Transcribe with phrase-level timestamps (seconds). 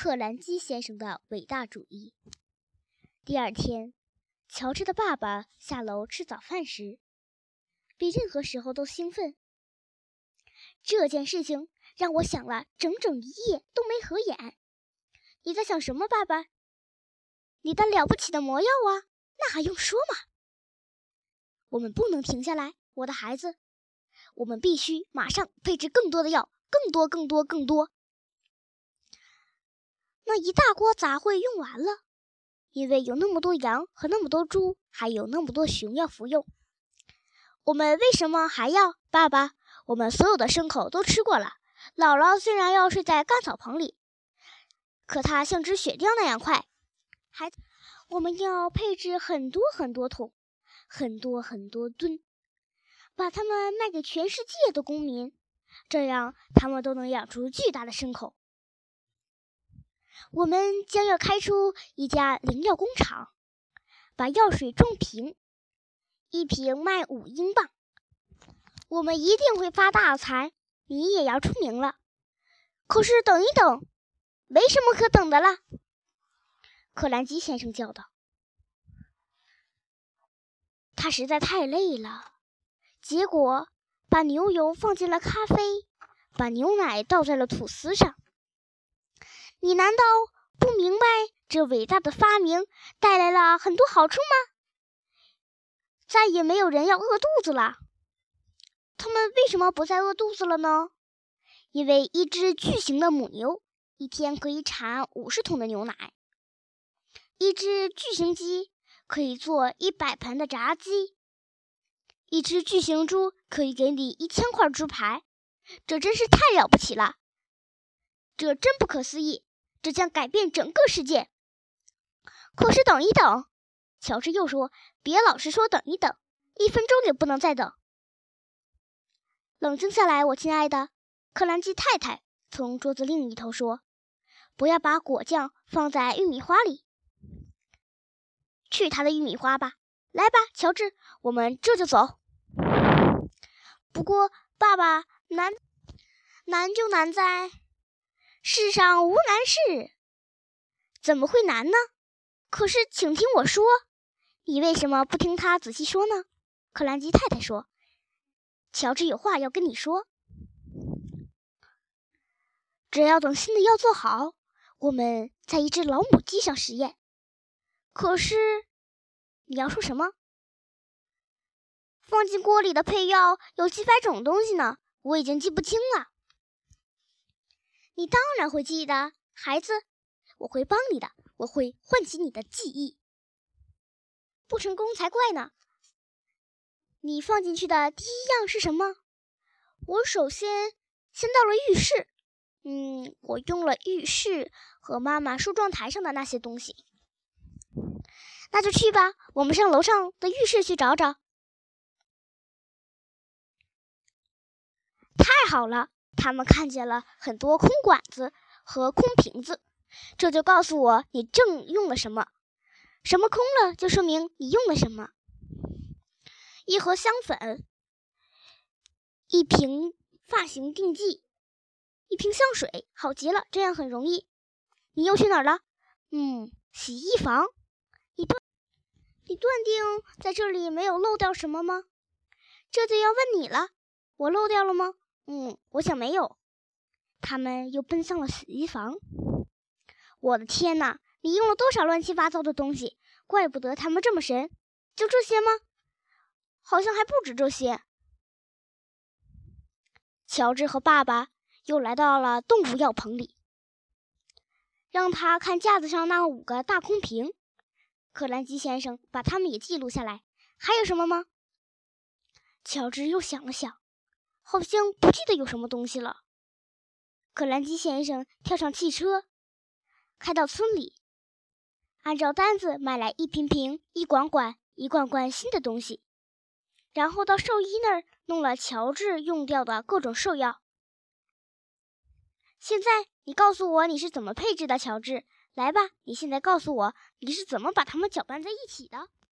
[0.00, 2.14] 克兰基先生的伟大主义。
[3.24, 3.92] 第二天，
[4.46, 7.00] 乔治的爸爸下楼吃早饭时，
[7.96, 9.34] 比任何时候都兴奋。
[10.84, 14.56] 这件事情让我想了整整一夜都没合眼。
[15.42, 16.44] 你在想什么，爸爸？
[17.62, 19.02] 你的了不起的魔药啊，
[19.36, 20.30] 那还用说吗？
[21.70, 23.56] 我们不能停下来，我的孩子，
[24.36, 27.90] 我们必须马上配置更多的药，更多，更多，更多。
[30.28, 32.02] 那一大锅杂烩用完了，
[32.72, 36.44] 因为有那么多羊和那么多猪，还有那么多熊要服用。
[37.64, 38.92] 我们为什么还要？
[39.10, 39.52] 爸爸，
[39.86, 41.52] 我们所有的牲口都吃过了。
[41.96, 43.96] 姥姥虽然要睡在干草棚里，
[45.06, 46.66] 可她像只雪貂那样快。
[47.30, 47.62] 孩子，
[48.10, 50.34] 我们要配置很多很多桶，
[50.86, 52.20] 很多很多吨，
[53.16, 55.32] 把它们卖给全世界的公民，
[55.88, 58.34] 这样他们都能养出巨大的牲口。
[60.30, 63.28] 我们将要开出一家灵药工厂，
[64.14, 65.34] 把药水装瓶，
[66.30, 67.70] 一瓶卖五英镑。
[68.88, 70.52] 我们一定会发大财，
[70.86, 71.96] 你也要出名了。
[72.86, 73.86] 可是等一等，
[74.46, 75.58] 没什么可等的了。
[76.92, 78.10] 克兰基先生叫道
[80.94, 82.32] ：“他实在太累了，
[83.00, 83.68] 结果
[84.10, 85.86] 把牛油放进了咖啡，
[86.34, 88.14] 把牛奶倒在了吐司上。”
[89.60, 90.04] 你难道
[90.58, 91.06] 不明白
[91.48, 92.64] 这伟大的发明
[93.00, 94.52] 带来了很多好处吗？
[96.06, 97.76] 再也没有人要饿肚子了。
[98.96, 100.90] 他们为什么不再饿肚子了呢？
[101.72, 103.62] 因为一只巨型的母牛
[103.96, 106.12] 一天可以产五十桶的牛奶，
[107.36, 108.70] 一只巨型鸡
[109.06, 111.16] 可以做一百盘的炸鸡，
[112.30, 115.22] 一只巨型猪可以给你一千块猪排。
[115.86, 117.16] 这真是太了不起了！
[118.38, 119.44] 这真不可思议！
[119.82, 121.30] 这将改变整个世界。
[122.54, 123.46] 可是，等一等，
[124.00, 126.16] 乔治又说：“别老是说等一等，
[126.56, 127.72] 一分钟也不能再等。”
[129.58, 130.90] 冷静下来，我亲爱的
[131.32, 133.80] 克兰基太太从桌子另一头说
[134.56, 136.84] ：“不要把果酱放在玉米花里。”
[138.70, 139.74] 去他的玉米花吧！
[140.10, 142.18] 来吧，乔治，我们这就走。
[143.92, 145.52] 不过，爸爸，难，
[146.46, 147.50] 难就难在……
[148.50, 149.92] 世上无难事，
[151.02, 151.76] 怎么会难呢？
[152.48, 153.62] 可是，请听我说，
[154.44, 156.24] 你为什么不听他仔细说呢？
[156.72, 157.68] 克兰基太太说
[158.72, 160.06] ：“乔治有话要跟你说。
[162.90, 164.32] 只要等新的药做好，
[164.78, 166.96] 我们在一只老母鸡上实验。
[167.92, 168.34] 可是，
[169.44, 170.12] 你要说什么？
[172.00, 176.08] 放进锅里的配药有几百种东西呢，我已经记不清了。”
[177.98, 179.72] 你当然会记得，孩子，
[180.38, 182.96] 我会帮你的，我会唤起你的记忆。
[184.46, 185.50] 不成功才怪呢！
[187.00, 188.98] 你放进去的第一样是什么？
[189.84, 190.74] 我首先
[191.12, 192.06] 先到了浴室，
[192.62, 196.86] 嗯，我用了浴室和妈妈梳妆台上的那些东西。
[198.52, 201.16] 那就去吧，我们上楼上的浴室去找找。
[205.16, 205.90] 太好了！
[206.18, 208.32] 他们看见了很多空管子
[208.64, 209.60] 和空瓶子，
[210.18, 212.26] 这就告诉我你正用了什么。
[213.04, 215.10] 什么空了，就说明你用了什么。
[216.66, 217.64] 一盒香粉，
[219.28, 219.94] 一瓶
[220.26, 221.22] 发型定剂，
[222.08, 224.28] 一瓶香水，好极了，这样很容易。
[224.92, 225.60] 你又去哪儿了？
[226.10, 227.46] 嗯，洗衣房。
[228.16, 228.42] 你断，
[229.24, 229.82] 你断定
[230.20, 231.84] 在这里没有漏掉什么吗？
[232.70, 233.68] 这就要问你了，
[234.16, 234.94] 我漏掉了吗？
[235.30, 236.38] 嗯，我想没有。
[237.20, 238.94] 他们又奔向了洗衣房。
[240.20, 240.98] 我的天哪！
[241.20, 242.96] 你用了多少乱七八糟的东西？
[243.26, 244.50] 怪不得他们这么神。
[244.96, 245.50] 就这些吗？
[246.62, 247.82] 好像还不止这些。
[250.26, 251.28] 乔治和爸爸
[251.66, 253.34] 又来到了动物药棚里，
[254.90, 257.34] 让他看架子上那五个大空瓶。
[258.12, 260.22] 克兰基先生把它们也记录下来。
[260.56, 261.26] 还有什么吗？
[262.64, 263.78] 乔治又想了想。
[264.50, 266.22] 好像不记得有什么东西了。
[267.34, 269.24] 可兰基先生跳上汽车，
[270.18, 270.94] 开到村里，
[272.00, 276.00] 按照单子买来一瓶瓶、一管管、一罐罐新的东西，
[276.94, 280.62] 然后到兽医那儿弄了乔治用掉的各种兽药。
[282.58, 285.26] 现在你告诉我你是怎么配置的，乔治？
[285.52, 289.10] 来吧，你现在告诉我你是怎么把它们搅拌在一起的。